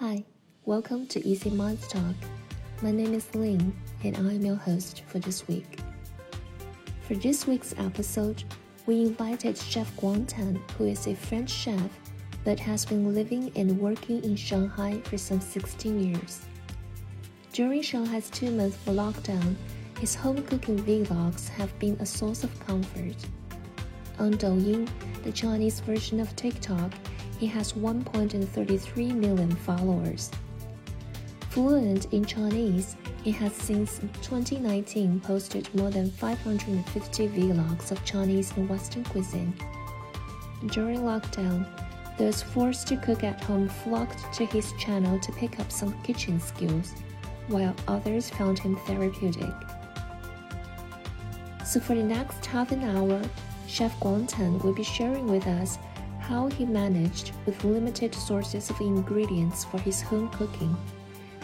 [0.00, 0.24] Hi,
[0.64, 2.14] welcome to Easy Minds Talk.
[2.82, 5.80] My name is Lin, and I'm your host for this week.
[7.00, 8.44] For this week's episode,
[8.86, 11.90] we invited Chef Guang Tan, who is a French chef
[12.44, 16.42] but has been living and working in Shanghai for some 16 years.
[17.52, 19.56] During Shanghai's two month lockdown,
[19.98, 23.16] his home cooking vlogs have been a source of comfort.
[24.20, 24.88] On Douyin,
[25.24, 26.92] the Chinese version of TikTok,
[27.38, 30.30] he has 1.33 million followers.
[31.50, 38.68] Fluent in Chinese, he has since 2019 posted more than 550 vlogs of Chinese and
[38.68, 39.52] Western cuisine.
[40.66, 41.66] During lockdown,
[42.18, 46.40] those forced to cook at home flocked to his channel to pick up some kitchen
[46.40, 46.92] skills,
[47.46, 49.54] while others found him therapeutic.
[51.64, 53.22] So, for the next half an hour,
[53.68, 55.78] Chef Guangtan will be sharing with us
[56.27, 60.75] how he managed with limited sources of ingredients for his home cooking,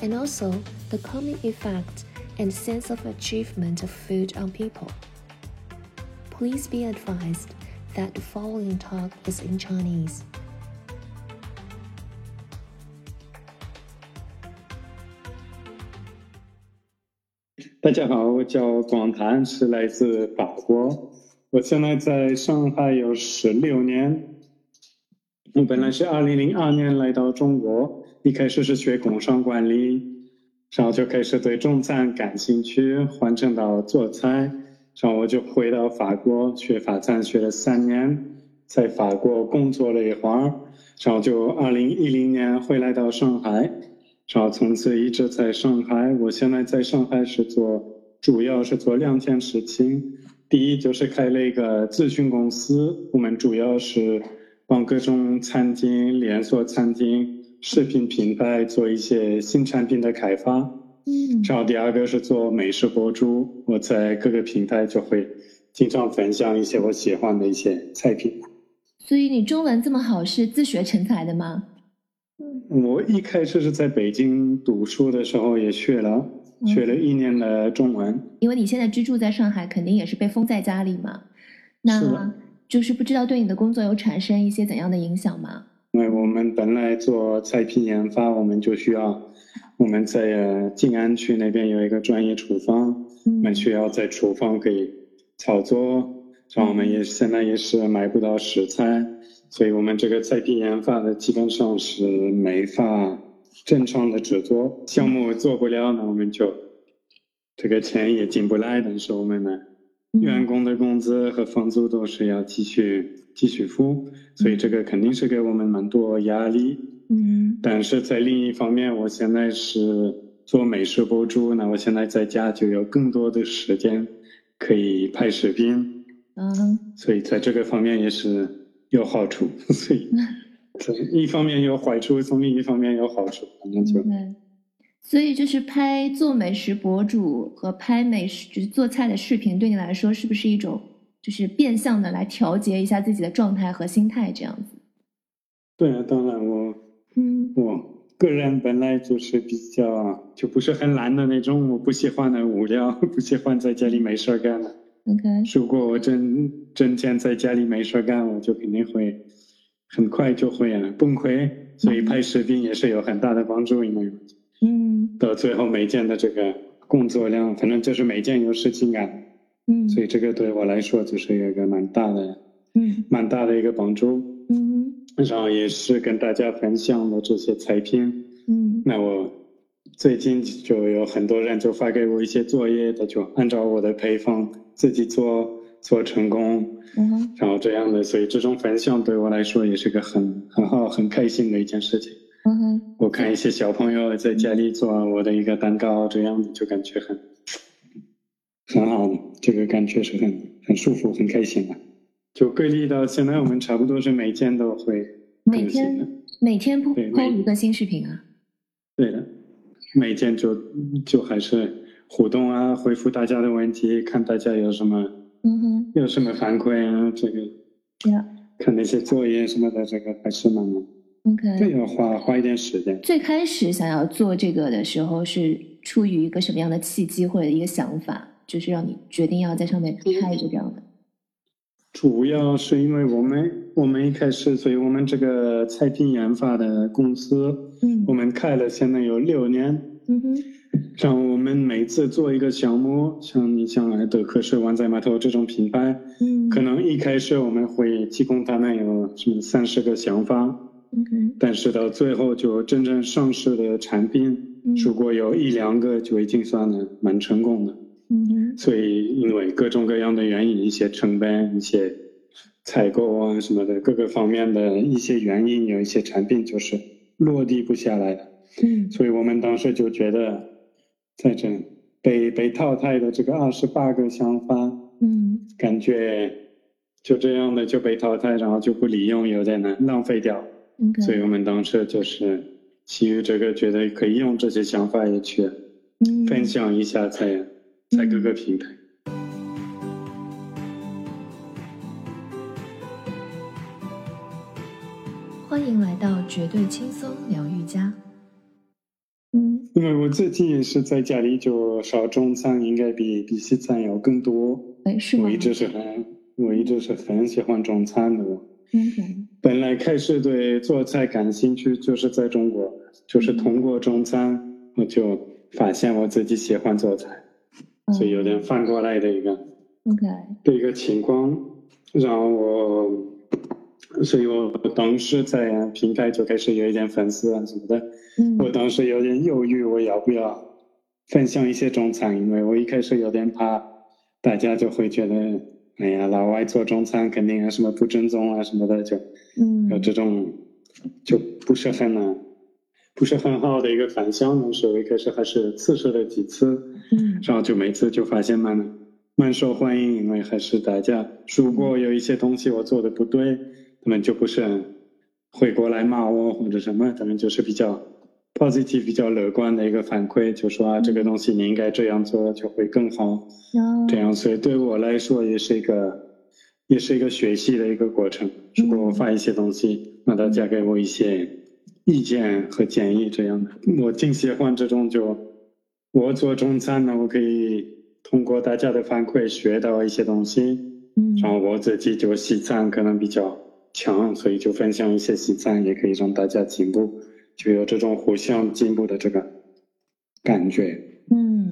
[0.02, 0.52] and also
[0.90, 2.06] the calming effect
[2.38, 4.90] and sense of achievement of food on people.
[6.30, 7.54] Please be advised
[7.96, 10.24] that the following talk is in Chinese.
[17.82, 21.12] 大家好，我叫广谭，是来自法国。
[21.50, 24.36] 我现在在上海有十六年。
[25.55, 30.03] 我本来是二零零二年来到中国，一开始是学工商管理，
[30.75, 34.51] 然后就开始对中餐感兴趣，换成到做菜，
[35.01, 38.35] 然后我就回到法国学法餐，学了三年，
[38.67, 40.53] 在法国工作了一会儿，
[41.05, 43.71] 然后就二零一零年回来到上海。
[44.27, 46.13] 然后从此一直在上海。
[46.15, 47.81] 我现在在上海是做，
[48.21, 50.15] 主要是做两件事情。
[50.49, 54.21] 第一就是开了一个咨询公司，我们主要是
[54.67, 60.59] 帮各种餐厅、连锁餐厅、食品品牌做一些新产品的开发。
[61.07, 61.43] 嗯。
[61.47, 65.29] 然后第二个是做美食博主，我在各个平台就会
[65.73, 68.41] 经常分享一些我喜欢的一些菜品。
[68.99, 71.65] 所以你中文这么好，是自学成才的吗？
[72.71, 76.27] 我一开始是在北京读书的时候也学了，
[76.67, 78.19] 学了一年的中文。
[78.41, 81.25] 因为你现在居住在上海，肯定也是被封在家里嘛。
[81.83, 82.33] 那
[82.75, 85.65] 就是不知道对你的工作有产生一些怎样的影响吗？
[85.93, 89.31] 因为我们本来做菜品研发，我们就需要
[89.77, 94.93] 我们在静安区那边有一个专业厨房，我们需要在厨房可以
[95.39, 99.07] 操作，然后我们也现在也是买不到食材。
[99.51, 103.17] 所以我们这个菜品研发的基本上是没法
[103.65, 106.53] 正常的制作，项目做不了，那我们就
[107.55, 108.81] 这个钱也进不来。
[108.81, 109.61] 但是我们的
[110.21, 116.79] 员工的工资和房租都是要继续继续付，所以这个肯定是给我们蛮多压力。
[117.09, 120.15] 嗯，但是在另一方面，我现在是
[120.45, 124.07] 做美食博主，那我现在在家就有更多的时间
[124.59, 126.05] 可以拍视频。
[126.35, 128.61] 嗯，所以在这个方面也是。
[128.91, 130.09] 有好处，所以
[130.79, 133.99] 从一方面有坏处，从另一方面有好处，反正就。
[135.07, 140.81] 所以就是拍做美食博主和拍美食就是做菜的视频，对你来说是不是一种
[141.21, 144.77] 就是变相的来调节一下自己的状态和心态这样子？
[145.77, 146.75] 对啊，当然我，
[147.17, 154.75] 嗯，我个人本来就是比较就不是很懒的那种，我不喜欢的无聊， 不喜欢在家里没事干的。
[155.05, 155.23] OK，
[155.55, 159.21] 如果我真真天在家里没事干，我就肯定会
[159.87, 161.51] 很快就会啊崩溃。
[161.77, 164.21] 所以拍视频也是有很大的帮助，因为嗯，
[165.19, 166.55] 到最后每件的这个
[166.87, 169.25] 工作量，反正就是每件有事情干，
[169.67, 172.39] 嗯，所以这个对我来说就是有一个蛮大的，
[172.75, 179.33] 嗯，蛮大的一个帮助，嗯，然后也是跟大家分享了这些菜品，嗯，那我
[179.97, 184.51] 最近就有很多人就发给我一些作业，他就按照我的配方。
[184.75, 192.13] 自己做做成功，嗯，然后这样的，所以这种分享对我来说也是个很很好、很开心的一件事情。
[193.05, 197.21] 我看一些小朋友在家里做我的一个蛋糕，这样就感觉很
[198.69, 201.77] 很好的，这个感觉是很很舒服、很开心的。
[202.33, 205.07] 就隔离到现在，我们差不多是每天都会
[205.45, 208.25] 每天每天播播一个新视频啊？
[208.97, 209.23] 对的，
[209.95, 210.57] 每天就
[211.05, 211.83] 就还是。
[212.07, 215.01] 互动啊，回复大家的问题，看大家有什么，
[215.43, 217.41] 嗯哼，有什么反馈啊，这个，
[218.59, 220.65] 看那些作业什么的，这个还是蛮
[221.25, 223.01] ，OK，这要花花一点时间。
[223.03, 230.83] 最开始想要做这个的时候，是出于一个什么样的契机或者一个想法，就是让你决定要在上面拍一个这样的？
[231.93, 238.05] 主要是因为我们我们一开始，所以我们这个菜品研发的公司，嗯。
[238.09, 240.45] 我们开了现在有六年，嗯哼。
[240.97, 246.51] 然后我们每次做一个项目，像你像来德克士、湾仔码头这种品牌，嗯。
[246.51, 250.59] 可能一开始我们会提供他们有什么三十个想法，
[251.39, 257.77] 但是到最后就真正上市的产品，嗯如果有一两个就已经算了蛮成功的。
[258.11, 261.95] 嗯所以因为各种各样的原因，一些成本、一些
[262.65, 266.79] 采购啊什么的各个方面的一些原因，有一些产品就是
[267.17, 268.29] 落地不下来的。
[268.63, 270.49] 嗯所以我们当时就觉得，
[271.17, 271.49] 在这
[272.03, 274.55] 被被淘汰的这个二十八个想法，
[275.01, 276.31] 嗯感觉
[277.03, 280.45] 就这样的就被淘汰，然后就不利用，有点难浪费掉。
[281.05, 282.43] 所以我们当时就是
[282.85, 285.49] 基于这个，觉得可以用这些想法也去
[286.01, 287.47] 嗯分享一下在，
[287.91, 288.67] 在各个平台。
[295.49, 297.95] 欢迎来到绝对轻松疗愈家。
[299.33, 304.61] 嗯因为我最近也是在家里就烧中餐，应该比比西餐要更多。
[304.85, 306.05] 哎，是吗我一直是很，
[306.37, 308.25] 我一直是很喜欢中餐的。
[308.25, 312.73] 我？OK，本来开始对做菜感兴趣，就是在中国，
[313.07, 314.43] 就是通过中餐，
[314.75, 315.21] 我就
[315.53, 317.11] 发现我自己喜欢做菜，
[317.93, 320.07] 所以有点反过来的一个 OK，
[320.45, 321.39] 的一个情况，
[321.93, 322.91] 然后我，
[324.03, 327.79] 所以我当时在平台就开始有一点粉丝啊什么的。
[328.19, 328.39] 嗯。
[328.39, 330.43] 我当时有点犹豫，我要不要
[331.09, 333.63] 分享一些中餐，因为我一开始有点怕，
[334.23, 335.15] 大家就会觉得，
[335.79, 338.97] 哎呀，老外做中餐肯定啊什么不正宗啊什么的，就
[339.37, 340.33] 嗯有这种
[341.05, 342.17] 就不是很呢，
[342.95, 344.41] 不是很好的一个反响。
[344.41, 346.63] 当时候一开始还是测试了几次，
[346.93, 348.79] 嗯然后就每次就发现蛮
[349.17, 353.37] 蛮受欢迎，因为还是大家如果有一些东西我做的不对，
[353.83, 354.63] 他们就不是
[355.33, 357.83] 会过来骂我或者什么，他们就是比较
[358.35, 366.07] positive、比较乐观的一个反馈，就说啊这个东西你应该这样做就会更好，然这样，所以对我来说也是一个
[366.67, 368.31] 也是一个学习的一个过程。
[368.57, 371.29] 如果我发一些东西，那大家给我一些
[371.85, 373.51] 意见和建议，这样的，
[373.83, 375.17] 我挺喜欢这种就
[375.93, 377.67] 我做中餐呢，我可以
[378.03, 380.41] 通过大家的反馈学到一些东西，
[380.97, 381.17] 嗯。
[381.23, 383.39] 然后我自己就西餐可能比较
[383.73, 387.01] 强，所以就分享一些西餐，也可以让大家进步，
[387.37, 389.25] 就有这种互相进步的这个
[390.23, 390.81] 感觉。
[391.11, 391.51] 嗯，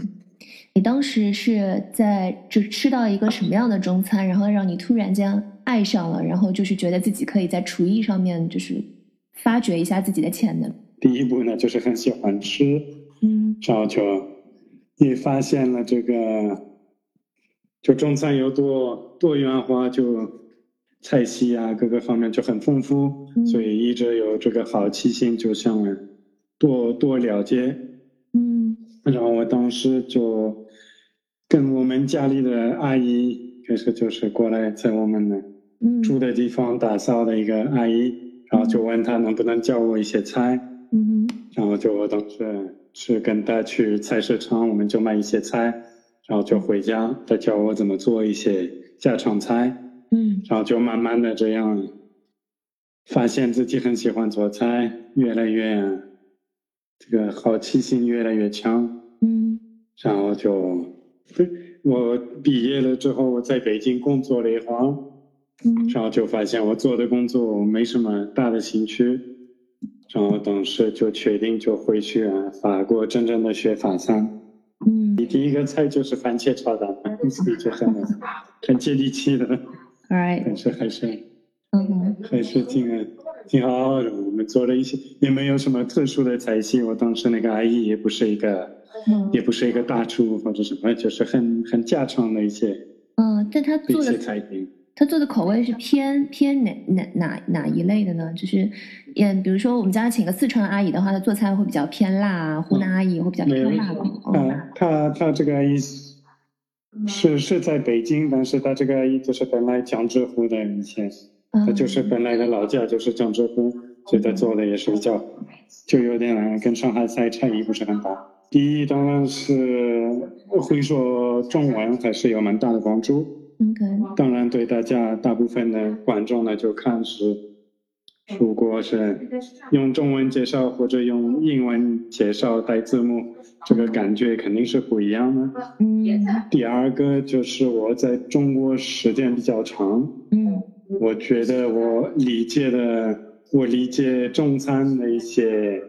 [0.74, 8.82] 你当时是在就吃到一个什么样的中餐，然后让你突然间爱上了，然后就是觉得自己可以在厨艺上面就是
[9.34, 10.74] 发掘一下自己的潜能。
[11.00, 12.82] 第一步呢，就是很喜欢吃，
[13.20, 14.00] 嗯然后就
[14.98, 16.66] 也发现了这个，
[17.82, 20.41] 就中餐有多多元化，就
[21.02, 23.44] 菜系啊各个方面就很丰富，嗯。
[23.46, 25.84] 所以一直有这个好奇心，就想
[26.58, 27.76] 多多了解。
[28.32, 28.76] 嗯。
[29.04, 30.64] 然后我当时就
[31.48, 35.44] 跟我们家里的阿姨，开始就是过来在我们
[36.02, 38.14] 住的地方打扫的一个阿姨，
[38.50, 40.58] 然后就问她能不能教我一些菜。
[40.92, 45.64] 嗯然后就我当时是跟她去菜市场，我们就买一些菜，
[46.28, 49.81] 然后就回家，她教我怎么做一些家常菜，
[50.12, 50.40] 嗯。
[50.48, 51.88] 然后就慢慢的这样，
[53.06, 55.82] 发现自己很喜欢做菜，越来越
[56.98, 59.58] 这个好奇心越来越强，嗯。
[60.00, 60.86] 然后就，
[61.34, 61.50] 对
[61.82, 64.96] 我毕业了之后，我在北京工作了一会儿，
[65.64, 65.88] 嗯。
[65.88, 69.20] 然后就发现我做的工作没什么大的兴趣，
[70.14, 74.40] 然后当时就确定就回去啊法国真正的学法餐。
[74.86, 75.14] 嗯。
[75.16, 76.88] 你第一个菜就是番茄炒蛋，
[77.30, 77.94] 所以就很
[78.66, 79.46] 很接地气的，
[80.12, 81.18] ，All right，但是还是
[82.30, 83.06] 还是挺
[83.48, 84.12] 挺好的。
[84.14, 86.82] 我们做了一些，也没有什么特殊的菜系。
[86.82, 88.70] 我当时那个阿姨也不是一个，
[89.08, 92.76] 嗯也不是一个大厨或者什么，就是很很家常的一些
[93.16, 94.68] 嗯，但他做的菜品。
[94.94, 98.30] 他做的口味是偏偏哪哪哪哪一类的呢？
[98.36, 98.68] 就是，
[99.16, 104.02] 嗯，比如说我们家请个四川阿姨的话，她做菜会比较偏辣啊；湖南阿姨会比较偏辣口。
[104.26, 104.32] 哦
[104.74, 105.78] 他他他这个阿姨
[107.06, 111.10] 是是在北京，但是他这个阿姨就是本来江浙沪的以前，
[111.52, 111.66] 嗯。
[111.66, 113.70] 他就是本来的老家就是江浙沪，
[114.06, 115.24] 所以他做的也是比较，
[115.86, 118.28] 就有点跟上海菜差异不是很大。
[118.50, 120.10] 第一当然是
[120.46, 123.26] 会说中文还是有蛮大的帮助
[124.14, 127.34] 当然对大家大部分的观众呢就看是
[128.38, 129.18] 如果是
[129.72, 133.34] 用中文介绍或者用英文介绍带字幕，
[133.66, 135.74] 这个感觉肯定是不一样的。
[135.80, 136.04] 嗯
[136.50, 140.62] 第二个就是我在中国时间比较长，嗯
[141.00, 143.18] 我觉得我理解的，
[143.52, 145.82] 我理解中餐的一些，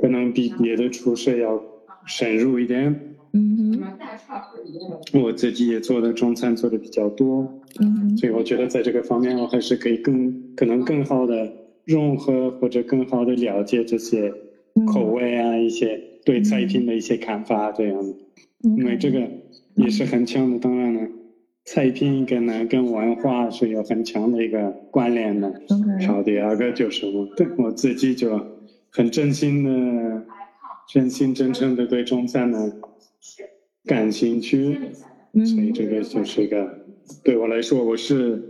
[0.00, 1.62] 可能比别的厨师要
[2.06, 3.13] 深入一点。
[3.34, 5.20] 嗯哼。
[5.20, 11.52] 我自己也做的中餐做的比较多，嗯所以我觉得在这个方面，我还是可以更可能更好的
[11.84, 14.32] 融合或者更好的了解这些
[14.86, 18.14] 口味啊，一些对菜品的一些看法这样的。
[18.64, 19.28] 嗯因为这个
[19.74, 21.06] 也是很强的，当然了，
[21.66, 25.52] 菜品跟呢跟文化是有很强的一个关联的。
[26.06, 28.40] 好，第二个就是我对我自己就
[28.90, 30.24] 很真心的、
[30.88, 32.72] 真心真诚的对中餐呢
[33.86, 34.74] 感兴趣，
[35.34, 36.86] 所以嗯这个就是一个
[37.22, 38.42] 对我来说，我是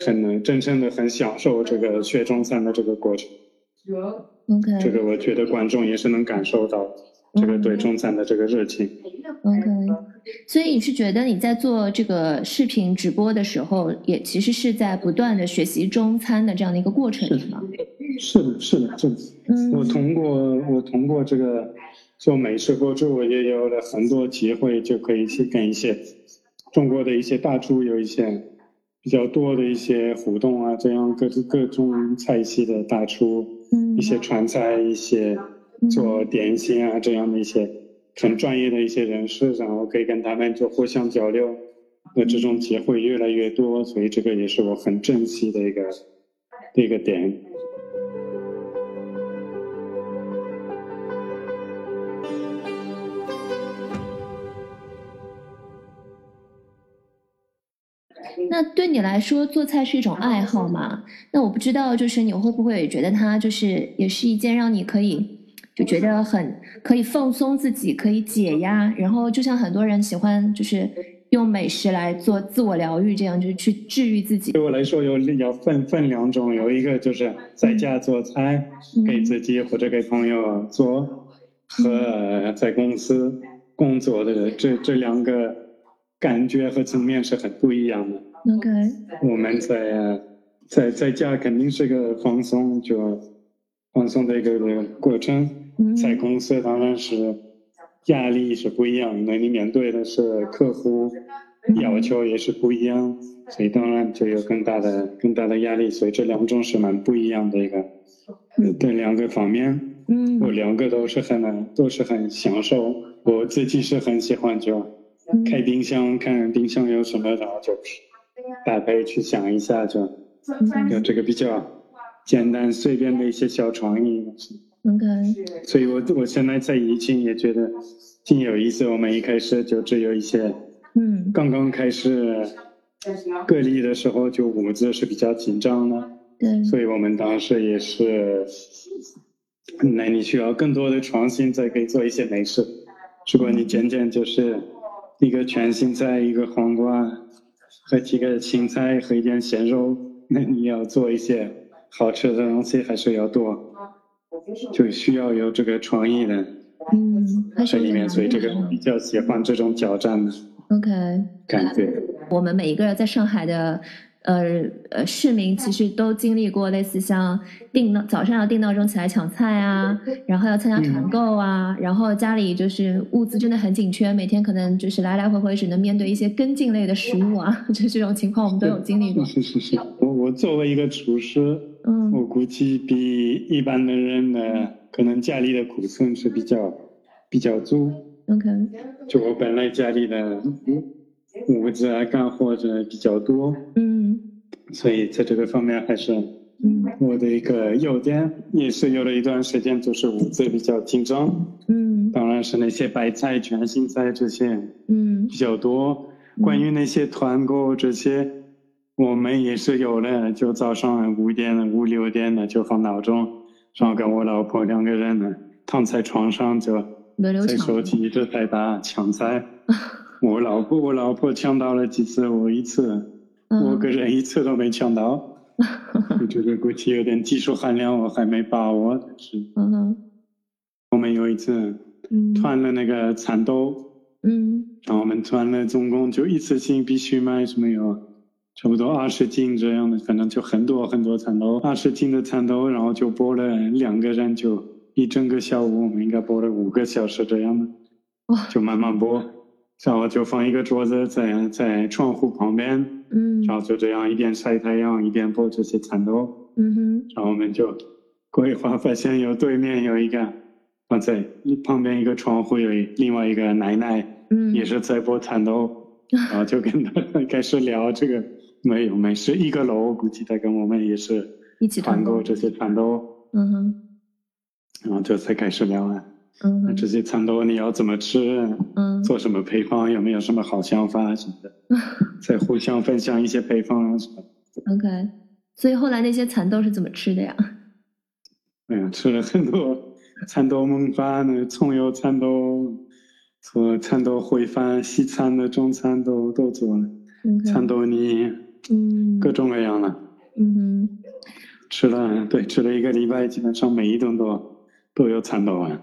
[0.00, 3.28] 很能真正的很享受这个学中餐的这个过程。
[4.46, 6.86] OK 这个我觉得观众也是能感受到
[7.34, 8.88] 这个对中餐的这个热情。
[9.42, 9.60] OK，
[10.46, 17.62] 所以你是觉得你在做这个视频直播的时候，也其实是在不断的学习中餐的这样的一个过程，是吗？
[18.18, 19.16] 是的，是的，是的。
[19.48, 21.72] 嗯我通过我通过这个
[22.20, 25.96] 做美食博主，我也有了很多机会，就可以去跟一些
[26.70, 28.42] 中国的一些大厨有一些
[29.00, 35.38] 比较多的一些互动啊，这样各各种菜系的大厨，嗯一些川菜，一些
[35.90, 37.70] 做点心啊这样的一些
[38.16, 41.56] 很专业的一些人士，然后可以跟他们做互相交流
[42.14, 45.84] 那这种机会越来越多，所以这个也是我很珍惜的一个
[46.74, 47.40] 的一个点。
[58.50, 61.04] 那对你来说，做菜是一种爱好吗？
[61.32, 65.38] 那我不知道，就是你会不会觉得它就是也是一件让你可以
[65.76, 70.90] 就觉得很可以放松自己，可以解压，然后就像很多人喜欢就是
[71.30, 74.50] 用美食来做自我疗愈，这样就是去治愈自己。
[74.50, 81.28] 对我来说有要分分两种，有一个就是在家做菜，嗯给自己或者给朋友做，
[81.68, 83.40] 和在公司
[83.76, 85.54] 工作的这这两个
[86.18, 88.20] 感觉和层面是很不一样的。
[88.46, 88.68] OK，
[89.22, 90.20] 我们在
[90.68, 93.20] 在在家肯定是个放松，就
[93.92, 95.48] 放松的一个过程。
[95.78, 97.34] 嗯在公司当然是
[98.06, 101.10] 压力是不一样，因为你面对的是客户，
[101.80, 103.16] 要求也是不一样，
[103.48, 105.90] 所以当然就有更大的更大的压力。
[105.90, 109.80] 所以这两种是蛮不一样的一个呃对两个方面。
[110.08, 114.78] 嗯我两个都是很都是很享受，我自己是很喜欢就
[115.32, 117.72] 嗯开冰箱看冰箱有什么，然后就
[118.64, 121.84] 搭配去想一下，就嗯有这个比较
[122.26, 124.26] 简单随便的一些小创意。
[124.84, 127.70] OK，所以我我现在在疫情也觉得
[128.24, 128.86] 挺有意思。
[128.86, 130.54] 我们一开始就只有一些
[130.94, 132.46] 嗯刚刚开始
[133.46, 138.46] 隔离的时候，就物资是比较紧张的，对，所以我们当时也是，
[139.82, 142.64] 那你需要更多的创新才可以做一些美食。
[143.32, 144.58] 如果你渐渐就是
[145.18, 147.10] 一个全新菜，一个黄瓜
[147.90, 149.96] 和几个青菜和一点咸肉，
[150.28, 151.50] 那你要做一些
[151.90, 153.74] 好吃的东西还是要多，
[154.72, 156.36] 就需要有这个创意的
[156.92, 160.32] 嗯，还是在里面，所以这个比较喜欢这种挑战的
[160.68, 160.90] OK。
[161.48, 162.00] 感觉。
[162.28, 163.80] 我们每一个在上海的
[164.22, 167.38] 呃呃市民，其实都经历过类似像
[167.72, 179.24] 定闹早上要定闹钟起来抢菜啊，然后要参加团购啊，然后家里就是物资真的很紧缺，每天可能就是来来回回只能面对一些根茎类的食物啊， 就这种情况我们都有经历过。
[179.24, 184.38] 是是是，我我作为一个厨师，嗯我估计比一般的人呢，
[184.92, 186.74] 可能家里的苦存是比较
[187.30, 187.90] 比较足。
[188.26, 188.48] ，OK，
[189.08, 190.84] 就我本来家里的嗯
[191.48, 193.99] 物资啊、干货这比较多，嗯
[194.72, 196.12] 所以在这个方面还是
[196.62, 198.30] 嗯我的一个优点。
[198.52, 204.46] 也是有了一段时间，就是物资比较紧张，嗯当然是那些白菜、卷心菜这些
[204.88, 206.06] 嗯比较多。
[206.40, 208.30] 关于那些团购这些，
[208.96, 213.28] 我们也是有的，就早上五点、五六点的就放闹钟，
[213.74, 215.34] 然后跟我老婆两个人呢
[215.66, 216.82] 躺在床上就
[217.46, 219.44] 在手机一直在打抢菜。
[220.22, 223.19] 我老婆我老婆抢到了几次，我一次，
[223.50, 225.36] 我个人一次都没抢到。
[226.20, 228.98] 我觉得估计有点技术含量，我还没把握。
[228.98, 229.96] 但是嗯哼
[230.90, 231.76] 我们有一次
[232.10, 233.86] 嗯团了那个蚕豆。
[234.22, 238.02] 嗯然后我们团了，总共就一次性必须买什么有，
[238.54, 244.62] 差不多二十斤这样的，反正就很多很多蚕豆，二十斤的蚕豆，然后就剥了两个人就
[244.94, 247.66] 一整个下午，我们应该剥了五个小时这样的，
[248.50, 249.22] 就慢慢剥，
[249.82, 253.42] 然后就放一个桌子在在窗户旁边，嗯。
[253.42, 257.76] 然后就这样一边晒太阳一边剥这些蚕豆，嗯哼，然后我们就
[258.30, 260.32] 过一会儿发现有对面有一个，
[260.88, 261.24] 放在
[261.64, 266.92] 旁边一个窗户有另外一个奶奶嗯，也是在剥蚕豆， 然后就跟他
[267.28, 268.24] 开始聊这个。
[268.62, 271.26] 没有，没事，一个楼，估计他跟我们也是
[271.60, 273.74] 一起团团购购这些蚕豆，嗯哼，
[274.84, 276.04] 然后这才开始聊啊。
[276.42, 278.18] 嗯这些蚕豆你要怎么吃？
[278.76, 279.90] 嗯做什么配方？
[279.92, 281.52] 有没有什么好想法什么的？
[282.26, 284.22] 再互相分享一些配方啊什么
[284.54, 284.74] 的。
[284.74, 285.08] ，OK。
[285.56, 287.36] 所以后来那些蚕豆是怎么吃的呀？
[288.68, 289.94] 哎呀，吃了很多
[290.28, 292.74] 蚕豆焖饭呢，葱油蚕豆，
[293.42, 296.84] 做蚕豆烩饭，西餐的、中餐都都做了
[297.44, 298.30] 蚕豆泥，
[298.70, 299.88] 嗯，各种各样的。
[300.38, 300.88] 嗯哼，
[301.68, 304.56] 吃了，对，吃了一个礼拜，基本上每一顿都
[304.94, 305.80] 都有蚕豆啊。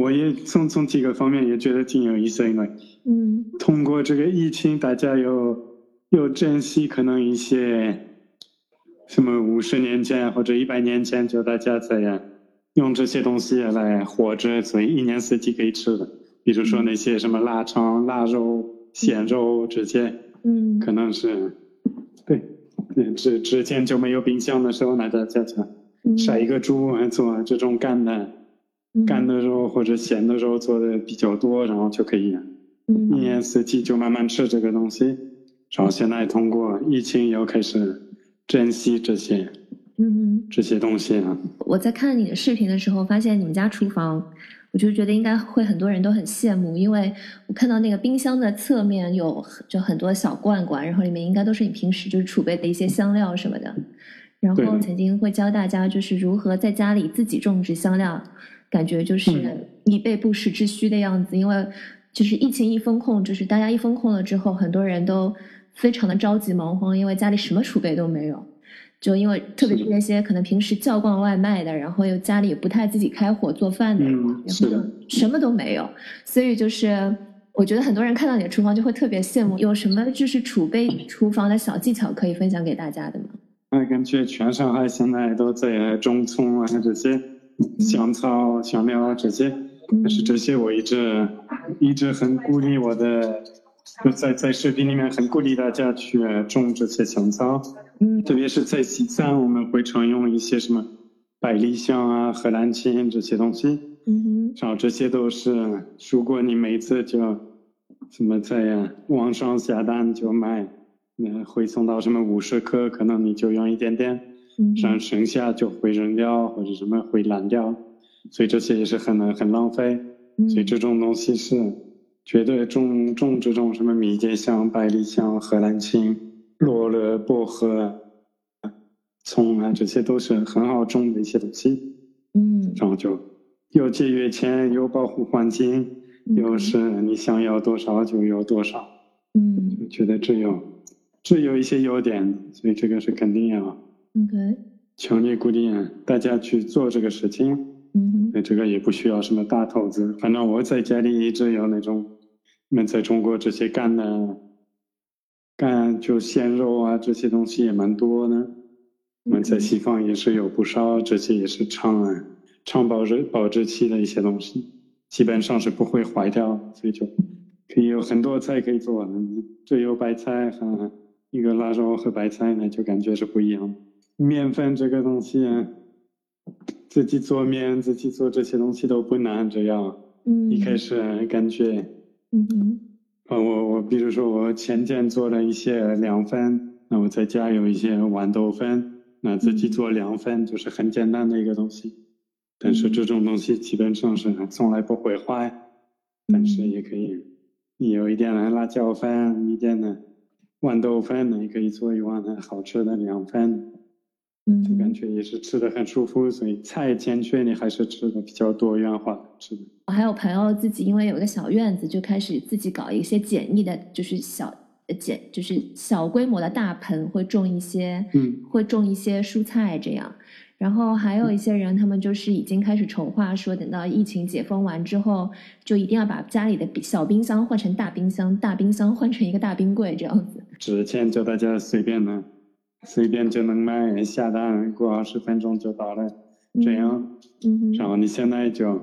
[0.00, 2.70] 我也从从几个方面也觉得挺有意思，因为
[3.04, 3.44] 嗯。
[3.58, 5.58] 通过这个疫情，大家又
[6.08, 7.98] 又珍惜可能一些
[9.06, 12.22] 什么五十年前或者一百年前就大家在
[12.74, 16.08] 用这些东西来活着，所以一年四季可以吃的，
[16.44, 18.64] 比如说那些什么腊肠、腊肉、
[18.94, 20.14] 咸肉这些，
[20.44, 21.54] 嗯可能是
[22.26, 22.40] 对，
[22.94, 25.62] 对之之前就没有冰箱的时候，那大家就
[26.04, 26.16] 嗯。
[26.16, 28.32] 杀一个猪做这种干的嗯
[29.06, 32.36] 干的时候或者咸的时候做的比较多，然后就可以。
[32.86, 35.04] 一嗯年四季就慢慢吃这个东西，
[35.70, 38.02] 然后现在通过疫情又开始
[38.48, 39.48] 珍惜这些
[39.96, 41.38] 嗯，这些东西啊。
[41.60, 44.20] 我在看你的视频的时候，发现你们家厨房，
[44.72, 47.12] 我就觉得应该会很多人都很羡慕，因为
[47.46, 53.72] 我看到那个冰箱的侧面有就很多小罐罐，然后里面应该都是你平时就是储备的一些香料什么的。
[54.40, 58.20] 然后曾经会教大家就是如何在家里自己种植香料，
[58.70, 61.36] 感觉就是嗯以备不时之需的样子。
[61.36, 61.66] 因为
[62.12, 65.34] 就是疫情一封控，就是大家一封控了之后，很多人都
[65.74, 68.46] 非常的着急忙慌，因为家里什么储备都没有。
[69.00, 75.88] 就因为特别是那些可能平时叫惯外卖的，然后又家里也不太自己开火做饭的，嗯然后是的什么都没有，
[76.26, 77.16] 所以就是
[77.54, 79.56] 我觉得很多人看到你的厨房就会特别羡慕。
[79.56, 83.26] 有什么就是储备厨房的小技巧可以分享给大家的吗？
[83.70, 87.18] 那感觉全上海现在都在种葱啊这些
[87.78, 90.02] 香草、香料啊这些，嗯。
[90.02, 91.28] 但是这些我一直
[91.78, 93.42] 一直很鼓励我的，
[94.04, 97.62] 就在在视频里面很鼓励大家去种这些香草。
[98.00, 98.22] 嗯。
[98.24, 100.86] 特别是在西藏，我们会常用一些什么
[101.38, 104.54] 百里香啊、荷兰芹这些东西，嗯哼。
[104.56, 107.38] 然后这些都是，如果你每次就
[108.10, 110.66] 什么在网上下单就买，
[111.16, 114.29] 那会送到什么五十克，可能你就用一点点，
[114.60, 117.74] 嗯然后剩下就会扔掉或者什么会烂掉，
[118.30, 119.98] 所以这些也是很很浪费。
[120.36, 121.56] 嗯所以这种东西是
[122.24, 126.16] 绝对种种这种什么迷迭香、百里香、荷兰青、
[126.58, 128.00] 罗勒、薄荷、
[129.24, 131.96] 葱啊，这些都是很好种的一些东西。
[132.34, 133.18] 嗯然后就
[133.70, 135.96] 又节约钱，又保护环境，
[136.36, 138.88] 又是你想要多少就有多少。
[139.34, 140.62] 嗯我觉得这有
[141.22, 143.76] 这有一些优点，所以这个是肯定要
[144.14, 144.58] OK
[144.96, 145.70] 强烈鼓励
[146.04, 147.52] 大家去做这个事情。
[147.92, 152.06] 嗯哼对，这个也不需要什么大投资，反正我在家里一直有那种，
[152.68, 154.36] 我们在中国这些干的，
[155.56, 158.50] 干就鲜肉啊这些东西也蛮多的，
[159.24, 162.24] 我们在西方也是有不少，这些也是长啊
[162.64, 164.70] 长保质保质期的一些东西，
[165.08, 167.06] 基本上是不会坏掉，所以就
[167.68, 169.12] 可以有很多菜可以做的，
[169.64, 170.92] 这有白菜和
[171.30, 173.74] 一个腊肉和白菜呢，就感觉是不一样。
[174.24, 175.68] 面粉这个东西啊。
[176.88, 179.48] 自己做面，自己做这些东西都不难。
[179.48, 181.88] 只要嗯一开始感觉，
[182.32, 182.80] 嗯嗯
[183.28, 191.94] 啊，我我比如说我前天做了一些凉粉，那我在家有一些豌豆粉，那自己做凉粉就是很简单的一个东西。
[192.58, 195.70] 但是这种东西基本上是从来不会坏，
[196.26, 197.24] 但是也可以，
[197.76, 200.02] 你有一点的辣椒粉，一点的
[200.60, 203.74] 豌豆粉，你可以做一碗很好吃的凉粉。
[204.50, 209.62] 嗯就感，觉也是吃的很舒服，所以菜健全你还是吃的比较多元化吃的。
[209.86, 214.52] 我还有朋友自己因为有一个小院子，就开始自己搞一些简易的，就是小
[214.86, 220.12] 呃简就是小规模的大盆，会种一些嗯会种一些蔬菜这样。
[220.58, 225.30] 然后还有一些人，他们就是已经开始筹划，说等到疫情解封完之后，
[225.64, 230.42] 就一定要把家里的小冰箱换成大冰箱，大冰箱换成一个大冰柜这样子。
[230.58, 232.22] 之前就大家随便的，
[232.86, 236.12] 随便就能买，下单过二十分钟就到了，
[236.62, 237.16] 这样。
[237.44, 238.80] 嗯然后你现在就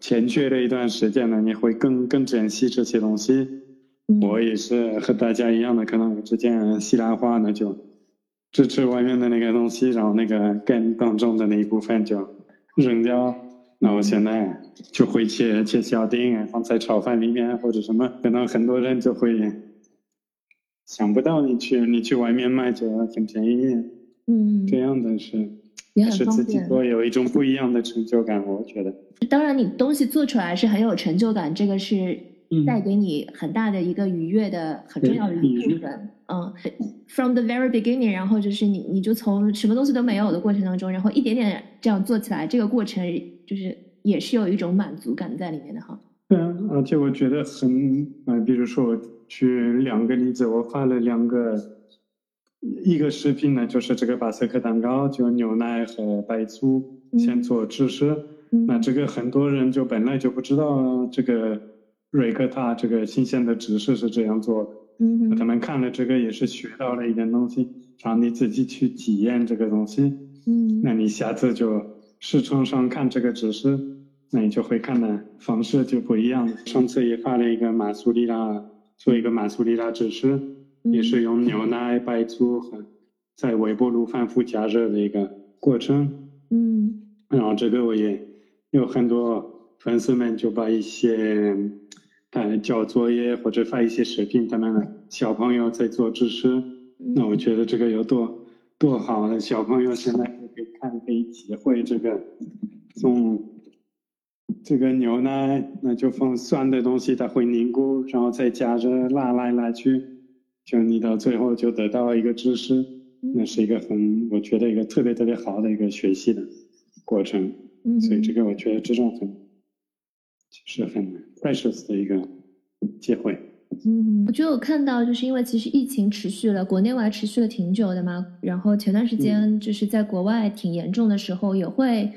[0.00, 3.48] 欠缺了一段时间了，你会更更珍惜这些东西。
[4.22, 7.76] 我也是和大家一样的，可能之前西兰花呢就。
[8.50, 12.26] 只吃外面的那个东西，然后那个根当中的那一部分就
[12.76, 13.36] 扔掉。
[13.78, 14.58] 那我现在
[14.90, 18.10] 就会切切小丁，放在炒饭里面或者什么。
[18.22, 19.52] 可能很多人就会
[20.88, 23.74] 想不到，你去你去外面卖就很便宜。
[24.26, 25.46] 嗯，这样的是
[25.92, 28.92] 也是自己做有一种不一样的成就感，我觉得。
[29.28, 32.18] 当然，你东西做出来是很有成就感，这个是
[32.66, 36.08] 带给你很大的一个愉悦的很重要的一部分。
[36.28, 36.52] 嗯
[37.06, 43.04] ，from the very beginning，然后就是你，你就从什么东西都没有的过程当中，然后一点点这样做起来，这个过程
[43.46, 46.00] 就是也是有一种满足感在里面的哈。
[46.28, 51.56] 对啊，而且我觉得很啊，比如说我举两个例子，我发了两个，
[52.84, 58.14] 一个视频呢，就是这个巴斯克蛋糕，就牛奶和白醋先做芝士，
[58.66, 61.58] 那这个很多人就本来就不知道这个
[62.10, 64.70] 瑞克塔这个新鲜的芝士是这样做的。
[65.00, 67.66] 嗯，他们看了这个也是学到了一点东西，
[68.02, 70.02] 让你自己去体验这个东西。
[70.46, 71.80] 嗯，那你下次就
[72.18, 73.78] 市场上看这个指示，
[74.30, 76.48] 那你就会看的方式就不一样。
[76.66, 78.64] 上次也发了一个马苏里拉，
[78.96, 80.40] 做一个马苏里拉芝士，
[80.82, 82.84] 也是用牛奶、白醋和
[83.36, 86.30] 在微波炉反复加热的一个过程。
[86.50, 88.26] 嗯，然后这个我也
[88.70, 91.56] 有很多粉丝们就把一些。
[92.30, 96.62] 他交作业或者发一些视频，他们小朋友在做芝士，
[96.98, 98.46] 那我觉得这个有多
[98.78, 102.20] 多好的小朋友现在可以看可以体会这个，
[102.96, 103.42] 从
[104.64, 110.02] 这个牛奶那就放酸的东西，它会凝固，然后再加热拉来拉去，
[110.64, 112.84] 就你到最后就得到一个知识，
[113.34, 116.42] 那是一个很我觉得一个特别特别好的一个学习的
[117.04, 117.52] 过程，
[118.00, 119.28] 所以这个我觉得这种很。
[120.50, 122.26] 就是很 precious 的一个
[122.98, 123.38] 机会。
[123.84, 128.26] 嗯，我觉得我看到，就是因为其实疫情持续了，国内外持续了挺久的嘛。
[128.40, 132.10] 然后前段时间就是在国外挺严重的时候，也会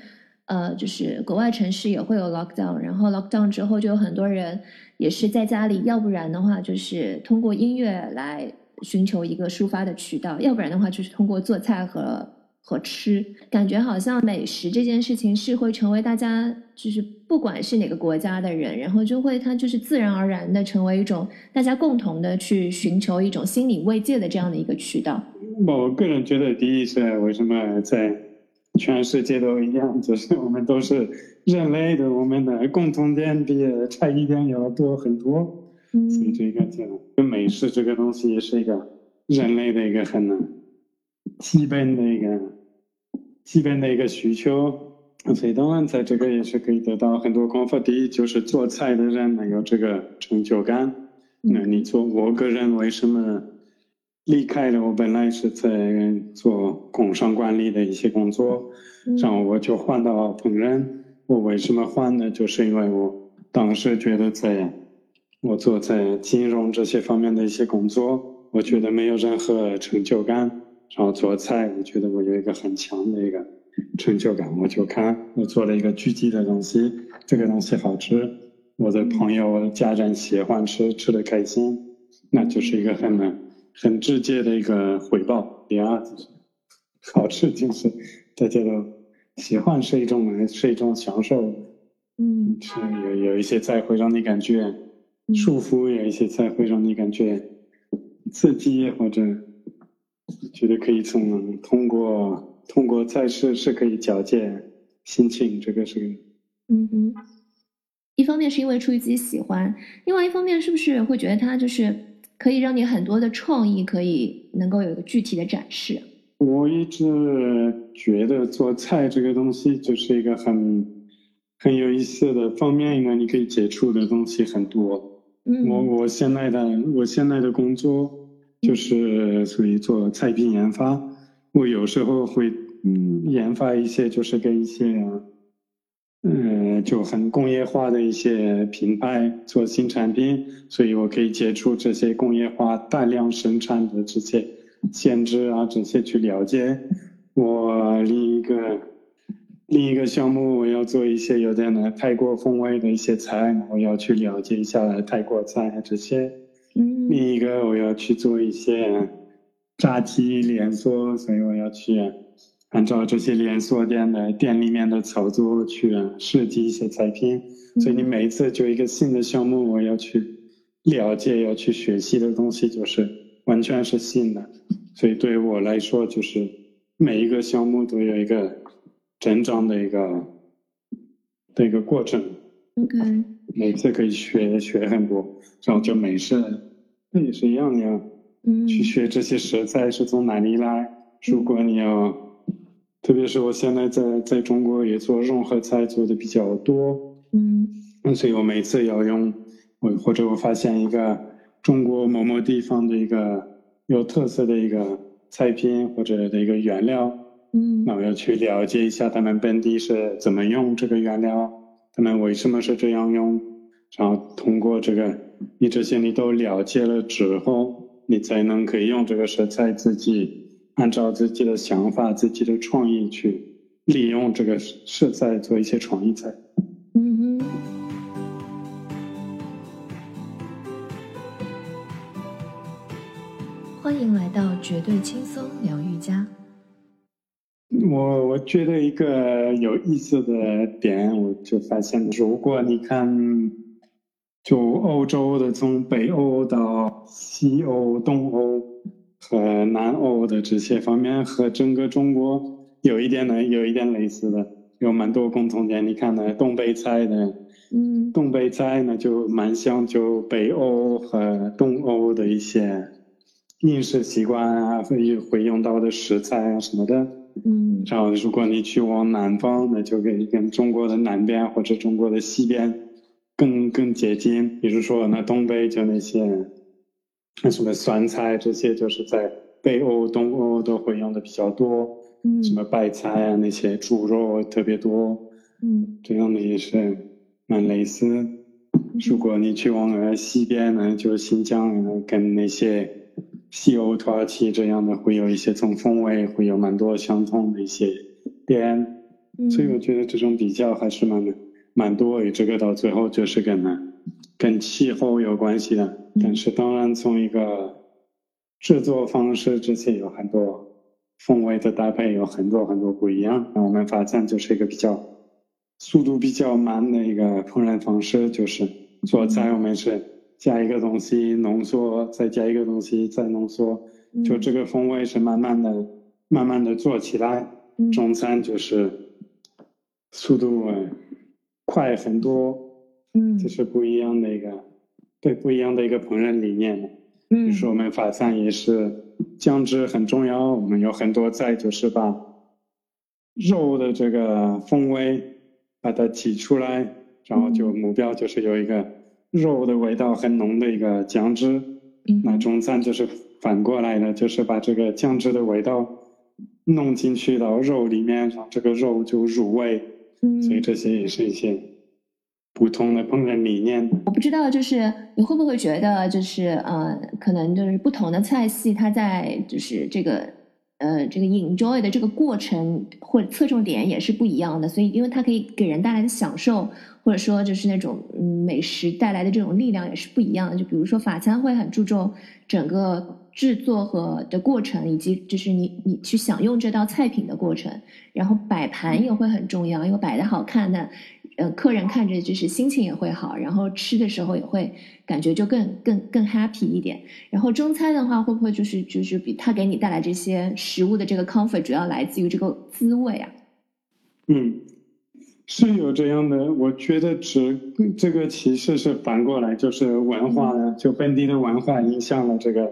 [0.45, 2.77] 呃，就是国外城市也会有 lockdown。
[2.77, 4.59] 然后 lockdown 之后，就有很多人
[4.97, 8.51] 也是在家里，要不然的话就是通过音乐来
[8.81, 12.27] 寻求一个抒发的渠道，要不然的话就是通过做菜和。
[12.63, 25.21] 和吃，感觉好像美食这件事情是会成为大家，就是不管是哪个国家的人，然后就会它就是自然而然的成为一种大家共同的去寻求一种心理慰藉的这样的一个渠道。
[25.65, 28.15] 我个人觉得，第一是为什么在
[28.79, 31.09] 全世界都一样，就是我们都是
[31.45, 35.73] 人类的，我们的共同点比差异点要多很多。
[35.91, 38.89] 所以这个就美食这个东西也是一个
[39.27, 40.61] 人类的一个很。
[41.37, 42.39] 基本的一个
[43.43, 44.93] 基本的一个需求，
[45.33, 47.79] 所以当然在这个也是可以得到很多光法。
[47.79, 50.93] 第一就是做菜的人能有这个成就感。
[51.41, 53.41] 那你做，我个人为什么
[54.25, 54.81] 离开了？
[54.81, 55.69] 我本来是在
[56.33, 58.71] 做工商管理的一些工作，
[59.19, 60.83] 然后我就换到烹饪。
[61.27, 62.29] 我为什么换呢？
[62.29, 64.71] 就是因为我当时觉得在
[65.41, 70.61] 我做在金融这些方面的一些工作，我觉得没有任何成就感。
[70.93, 73.47] 然后做菜，我觉得我有一个很强的一个
[73.97, 74.53] 成就感。
[74.59, 76.91] 我就看我做了一个具体的东西，
[77.25, 78.29] 这个东西好吃，
[78.75, 81.95] 我的朋友、我的家人喜欢吃，吃的开心，
[82.29, 83.17] 那就是一个很
[83.73, 85.65] 很直接的一个回报。
[85.67, 86.27] 第二就是
[87.13, 87.89] 好吃，就是
[88.35, 88.85] 大家都
[89.37, 91.41] 喜欢，是一种是一种享受。
[92.17, 94.73] 嗯，是有有一些菜会让你感觉
[95.33, 97.49] 舒服，有一些菜会让你感觉
[98.31, 99.21] 刺激或者。
[100.53, 104.71] 觉得可以从通过通过菜式是可以矫健
[105.03, 106.17] 心情，这个是
[106.69, 107.13] 嗯哼。
[108.15, 111.93] 一方面是因为出于自己喜欢，另外一方面是不是会觉得它就是
[112.41, 116.01] 可以让你很多的创意可以能够有一个具体的展示？
[116.39, 117.05] 我一直
[117.93, 120.83] 觉得做菜这个东西就是一个很
[121.59, 125.21] 很有意思的方面，因为你可以接触的东西很多。
[125.45, 128.17] 嗯，我我现在的我现在的工作。
[128.61, 131.01] 就是属于做菜品研发，
[131.51, 134.85] 我有时候会嗯研发一些，就是跟一些
[136.23, 144.47] 嗯就很工业化的一些品牌做新产品，所以我可以接触这些工业化大量生产的这些
[144.91, 146.79] 限制啊，这些去了解。
[147.33, 148.79] 我另一个
[149.65, 156.31] 另一个项目，我要做一些有点的泰国风味的一些菜，我要去了解一下泰国菜这些。
[156.75, 159.09] 嗯另一个我要去做一些
[159.77, 161.99] 炸鸡连锁，所以我要去
[162.71, 167.41] 按照这些连锁店的店里面的操作去设计一些菜品。
[167.79, 170.21] 所以你每一次就一个新的项目，我要去
[170.83, 173.07] 了解、要去学习的东西，就是
[173.45, 174.49] 完全是新的。
[174.93, 176.49] 所以对于我来说，就是
[176.97, 178.57] 每一个项目都有一个
[179.21, 180.25] 成长的一个
[181.55, 182.21] 的一个过程。
[182.75, 183.23] ，OK，
[183.55, 186.43] 每次可以学学很多，然后就没事，
[187.11, 188.01] 那也是一样的呀，
[188.43, 190.89] 嗯去学这些食材是从哪里来。
[191.25, 192.20] 如果你要，
[193.11, 196.97] 特别是我现在在在中国也做融合菜做的比较多，
[197.33, 197.67] 嗯。
[198.05, 199.33] 那所以我每次要用
[199.81, 201.19] 我或者我发现一个
[201.61, 203.45] 中国某某地方的一个
[203.87, 204.97] 有特色的一个
[205.29, 207.13] 菜品或者的一个原料，
[207.51, 207.83] 嗯。
[207.83, 211.51] 那我要去了解一下他们本地是怎么用这个原料，
[211.93, 213.41] 他们为什么是这样用，
[213.97, 215.19] 然后通过这个
[215.57, 220.40] 你这些你都了解了之后，你才能可以用这个食材自己
[220.75, 223.45] 按照自己的想法、自己的创意去
[223.85, 226.33] 利用这个食材做一些创意菜。
[226.93, 227.41] 嗯哼。
[233.81, 236.25] 欢迎来到绝对轻松疗愈家。
[237.89, 243.51] 我我觉得一个有意思的点，我就发现，如果你看，
[244.43, 248.70] 就欧洲的从北欧到西欧、东欧
[249.29, 252.43] 和南欧的这些方面，和整个中国
[252.81, 254.47] 有一点呢，有一点类似的，
[254.79, 255.85] 有蛮多共同点。
[255.87, 257.33] 你看呢，东北菜的，
[257.73, 262.89] 嗯东北菜呢就蛮像就北欧和东欧的一些
[263.61, 267.07] 饮食习惯啊，会会用到的食材啊什么的。
[267.45, 272.75] 嗯然后，如果你去往南方，那就跟跟中国的南边或者中国的西边
[273.37, 274.51] 更更接近。
[274.59, 276.60] 比如说，那东北就那些那
[277.49, 281.97] 什么酸菜这些，就是在北欧、东欧都会用的比较多。
[282.23, 285.19] 嗯什么白菜啊，那些猪肉特别多，
[285.63, 286.95] 嗯这样的也是
[287.47, 288.27] 蛮类似。
[289.09, 292.87] 如果你去往呃西边呢，就是新疆呃跟那些
[293.49, 297.87] 西欧、土耳其这样的，会有一些种风味，会有蛮多相同的一些
[298.45, 299.01] 点。
[299.39, 301.33] 嗯，所以我觉得这种比较还是蛮
[301.73, 303.90] 蛮多，这个到最后就是跟呢
[304.37, 305.97] 跟气候有关系的。
[306.21, 307.75] 但是当然从一个
[308.59, 310.67] 制作方式这些有很多
[311.19, 313.51] 风味的搭配有很多很多不一样。
[313.55, 315.01] 那我们发展就是一个比较
[315.79, 318.67] 速度比较慢的一个烹饪方式，就是
[319.07, 320.03] 做菜我们是
[320.37, 323.81] 加一个东西浓缩，再加一个东西再浓缩，
[324.13, 325.85] 嗯就这个风味是慢慢的
[326.27, 327.47] 慢慢的做起来。
[327.77, 328.91] 嗯中餐就是
[330.11, 330.89] 速度呃
[331.65, 332.70] 快很多，
[333.13, 334.63] 嗯这是不一样的一个
[335.19, 336.97] 对不一样的一个烹饪理念。
[337.27, 338.91] 比嗯如说我们法餐也是
[339.37, 342.15] 酱汁很重要，我们有很多菜就是把
[343.35, 345.21] 肉的这个风味
[345.81, 346.93] 把它挤出来，
[347.25, 348.85] 然后就目标就是有一个
[349.31, 351.61] 肉的味道很浓的一个酱汁。
[352.09, 353.07] 嗯那中餐就是
[353.39, 356.03] 反过来的，就是把这个酱汁的味道
[356.65, 359.81] 弄进去到肉里面，让这个肉就入味。
[360.21, 361.57] 嗯所以这些也是一些
[362.53, 363.89] 不同的烹饪理念。
[364.05, 370.27] 我不知道，就是你会不会觉得，就是呃，可能就是不同的菜系，它在就是这个
[370.79, 376.69] 呃这个 enjoy 的这个过程或者侧重点也是不一样的，所以因为它可以给人带来的享受，
[377.03, 380.57] 或者说就是那种嗯美食带来的这种力量也是不一样的。
[380.57, 382.11] 就比如说法餐会很注重
[382.47, 387.71] 整个制作和的过程，以及就是你你去享用这道菜品的过程，
[388.13, 390.89] 然后摆盘也会很重要，因为摆的好看的。
[391.41, 394.71] 呃，客人看着就是心情也会好，然后吃的时候也会
[395.07, 397.01] 感觉就更更更 happy 一点。
[397.31, 403.29] 然后中餐的话，会不会就是就是比它给你带来这些食物的这个 comfort，主要来自于这个滋味啊？
[404.27, 404.61] 嗯，
[405.47, 407.59] 是有这样的，我觉得只
[407.97, 412.71] 这个其实是反过来，就是文化的，就本地的文化影响了这个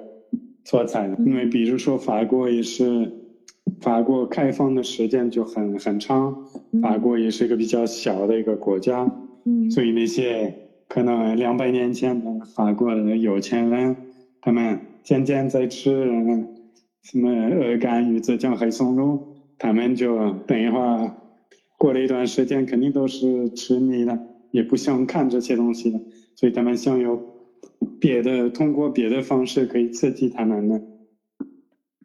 [0.63, 1.17] 做菜的。
[1.25, 3.11] 因为比如说法国也是，
[3.81, 6.45] 法国开放的时间就很很长，
[6.81, 9.11] 法国也是一个比较小的一个国家，
[9.45, 10.53] 嗯所以那些
[10.87, 13.95] 可能两百年前的法国的有钱人，
[14.41, 16.47] 他们天天在吃嗯
[17.03, 21.11] 什么鹅肝、鱼子酱、黑松露，他们就等一会儿
[21.77, 24.19] 过了一段时间，肯定都是吃腻了，
[24.51, 25.99] 也不想看这些东西了，
[26.35, 27.19] 所以他们想有
[27.99, 30.81] 别的，通过别的方式可以刺激他们的。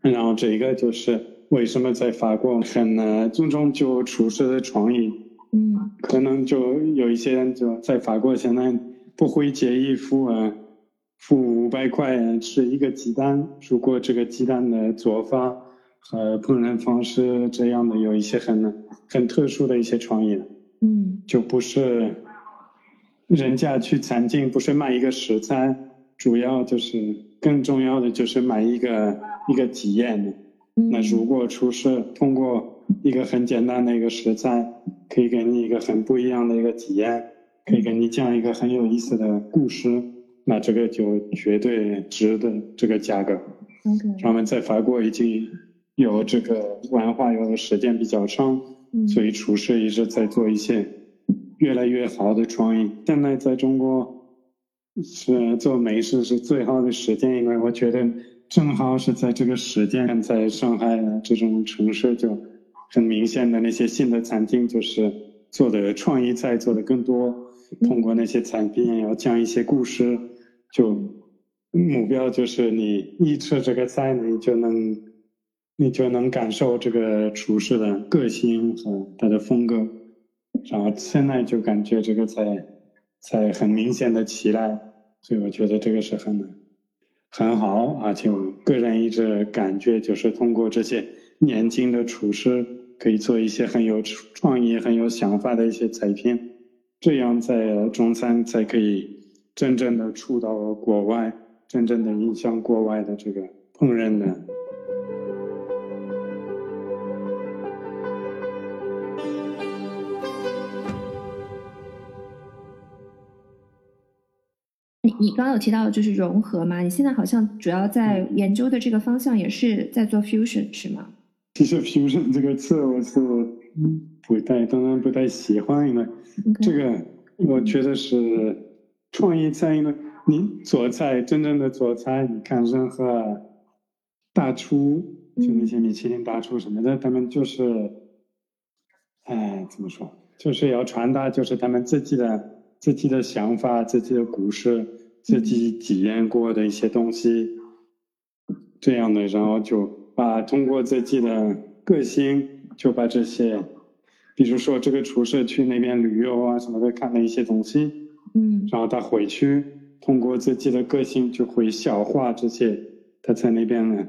[0.02, 1.18] 然后这个就是
[1.50, 5.12] 为什么在法国很难注重就厨师的创意？
[5.52, 8.76] 嗯可能就有一些人就在法国现在
[9.16, 10.52] 不会介意付啊
[11.18, 15.56] 付五百块吃一个鸡蛋，如果这个鸡蛋的做法
[16.00, 20.40] 和烹饪方式这样的有一些很很特殊的一些创意，
[20.80, 22.14] 嗯就不是
[23.28, 25.74] 人家去餐厅不是卖一个食材，
[26.18, 30.43] 主要就是更重要的就是买一个一个体验。
[30.76, 34.72] 嗯，那如果厨师通过一个很简单的一个食材，
[35.08, 37.24] 可以给你一个很不一样的一个体验，
[37.64, 40.02] 可以给你讲一个很有意思的故事，
[40.44, 43.34] 那这个就绝对值得这个价格。
[43.84, 45.48] OK，他们在法国已经
[45.94, 48.60] 有这个文化，有的时间比较长，
[48.92, 50.86] 嗯所以厨师一直在做一些
[51.58, 52.90] 越来越好的创意。
[53.06, 54.26] 现在在中国
[55.02, 58.08] 是做美食是最好的时间，因为我觉得
[58.54, 62.40] 正好是在这个时间，在上海啊这种城市就
[62.88, 65.12] 很明显的那些新的餐厅就是
[65.50, 67.34] 做的创意菜做的更多，
[67.80, 70.16] 通过那些产品要讲一些故事，
[70.72, 70.94] 就
[71.72, 75.02] 目标就是你一吃这个菜，你就能
[75.76, 79.84] 你就能感受这个厨师的个性和他的风格，
[80.70, 82.64] 然后现在就感觉这个菜
[83.18, 84.78] 菜很明显的起来，
[85.22, 86.63] 所以我觉得这个是很
[87.36, 91.04] 很好，而且我个人一直感觉就是通过这些
[91.38, 92.64] 年轻的厨师
[92.96, 96.38] 可以做一些很有创意、很有想法的一些菜品，
[97.00, 99.18] 这样在中餐才可以
[99.52, 101.32] 真正的触到国外，
[101.66, 103.40] 真正的影响国外的这个
[103.76, 104.26] 烹饪的。
[115.18, 116.80] 你你刚刚有提到就是融合嘛？
[116.80, 121.08] 你现在好像主要在研究的这个方向也是在做 fusion 是吗？
[121.54, 123.20] 其实 fusion 这个词我是
[124.26, 126.06] 不太，当然不太喜欢，因为
[126.60, 128.56] 这个我觉得是
[129.12, 129.94] 创意在，因为
[130.26, 133.40] 你做菜真正的做菜，你看任何
[134.32, 135.04] 大厨，
[135.36, 137.92] 就那些米其林大厨什么的，他们就是，
[139.24, 144.86] 哎，怎么说，就是要传达就是他们自己的自己的想法、自己的故事、
[145.24, 147.58] 自己体验过的一些东西，
[148.78, 153.58] 这样的，然后就把通过自己的个性，就把这些，
[154.36, 159.64] 比如说这个厨师去那边旅游啊什么的，看了一些东西，嗯然后他回去
[159.98, 162.78] 通过自己的个性就会消化这些
[163.22, 164.06] 他在那边呢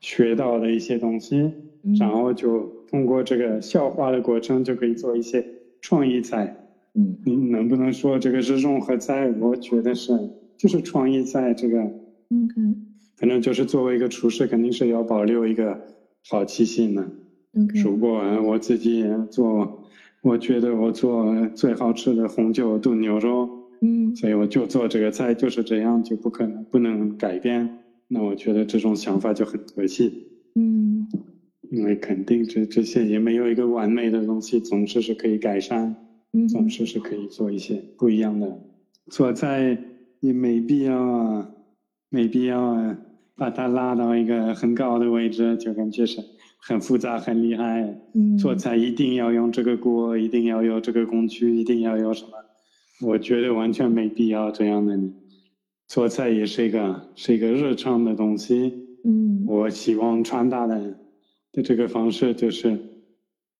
[0.00, 1.38] 学到的一些东西，
[1.84, 5.42] 嗯然后就通过这个消化的过程就可以做一些
[5.80, 6.63] 创意菜。
[6.96, 9.28] 嗯你能不能说这个是融合菜？
[9.40, 10.12] 我觉得是，
[10.56, 12.54] 就是创意菜这个，OK
[13.16, 15.80] 反正就是作为一个厨师，肯定是要保留一个
[16.28, 17.02] 好奇心的。
[17.56, 19.84] OK 如果我自己做，
[20.22, 23.48] 我觉得我做最好吃的红酒炖牛肉，
[23.80, 27.78] 嗯所以我就做这个菜就是这样，就不可能不能改变。
[28.06, 31.08] 那我觉得这种想法就很可惜，嗯
[31.70, 35.96] 因为肯定这这些也没有一个完美的东西，总是是可以改善，嗯
[36.48, 38.58] 总是是可以做一些不一样的。
[39.10, 39.78] 做菜
[40.20, 41.50] 也没必要啊，
[42.08, 42.98] 没必要啊，
[43.36, 46.20] 把它拉到一个很高的位置，就感觉是
[46.58, 47.82] 很复杂、很厉害。
[48.14, 52.30] 嗯做菜一定要用这个锅，一定要有这个工具，一定要有什么？
[53.06, 54.98] 我觉得完全没必要这样的。
[55.86, 58.72] 做菜也是一个是一个日常的东西，
[59.04, 60.96] 嗯我希望传达的
[61.52, 62.78] 的这个方式就是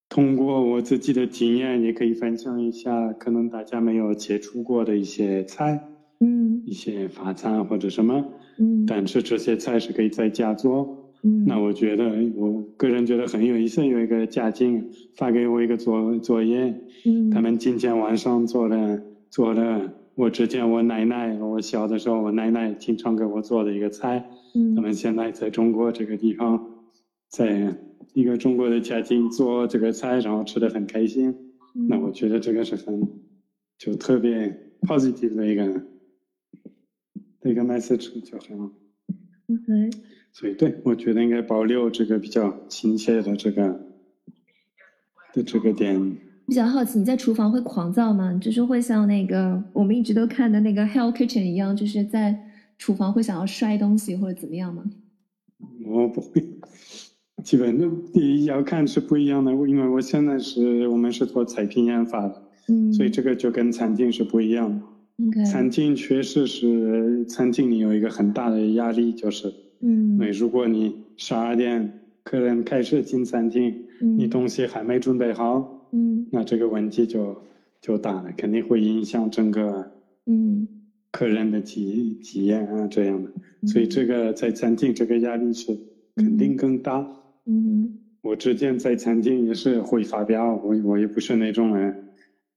[0.09, 5.87] 通过我自己的经验，也可以分享一下可能大家没有接触过的一些菜，
[6.19, 8.25] 嗯一些法餐或者什么，
[8.59, 11.01] 嗯但是这些菜是可以在家做。
[11.23, 13.83] 嗯那我觉得，我个人觉得很有意思。
[13.85, 16.73] 有一个家境发给我一个作作业，
[17.05, 24.29] 嗯他们今天晚上做的做的，我之前我奶奶，我小的时候我奶奶经常给我做的一个菜。
[24.53, 26.63] 嗯他嗯们现在在中国这个地方，
[27.29, 27.75] 在
[28.13, 31.29] 一个中国的家庭做这个菜，然后吃的很开心。
[31.75, 33.05] 嗯那我觉得这个是很
[33.77, 35.85] 就特别 positive 的一个
[37.41, 38.71] 的一个 message，就很好。
[39.47, 39.89] OK
[40.31, 43.79] 所以对，我觉得应该保留这个比较亲切的这个
[45.33, 46.17] 的这个点。
[46.47, 48.37] 比较好奇，你在厨房会狂躁吗？
[48.41, 54.83] 就是会像那个我们一直都看的那个《Hell Kitchen》一样，就是在厨房会想要摔东西或者怎么样吗？
[55.85, 56.41] 我不会，
[57.45, 64.83] 基本的第一要看是不一样的，因为我现在是我们是做菜品研发的，嗯，所以这个就跟餐厅是不一样的。
[65.27, 70.13] OK，餐厅确实是餐厅里有一个很大的压力，就是嗯。
[70.13, 73.75] 因为如果你十二点客人开始进餐厅，
[74.17, 76.25] 你东西还没准备好，嗯。
[76.31, 77.37] 那这个问题就
[77.79, 79.91] 就大了，肯定会影响整个
[80.25, 80.67] 嗯。
[81.11, 83.31] 客人的体体验啊这样的。
[83.67, 85.77] 所以这个在餐厅这个压力是
[86.15, 86.99] 肯定更大。
[86.99, 87.15] 嗯
[88.21, 92.09] 我之前在餐厅也是会发飙，我我也不是那种人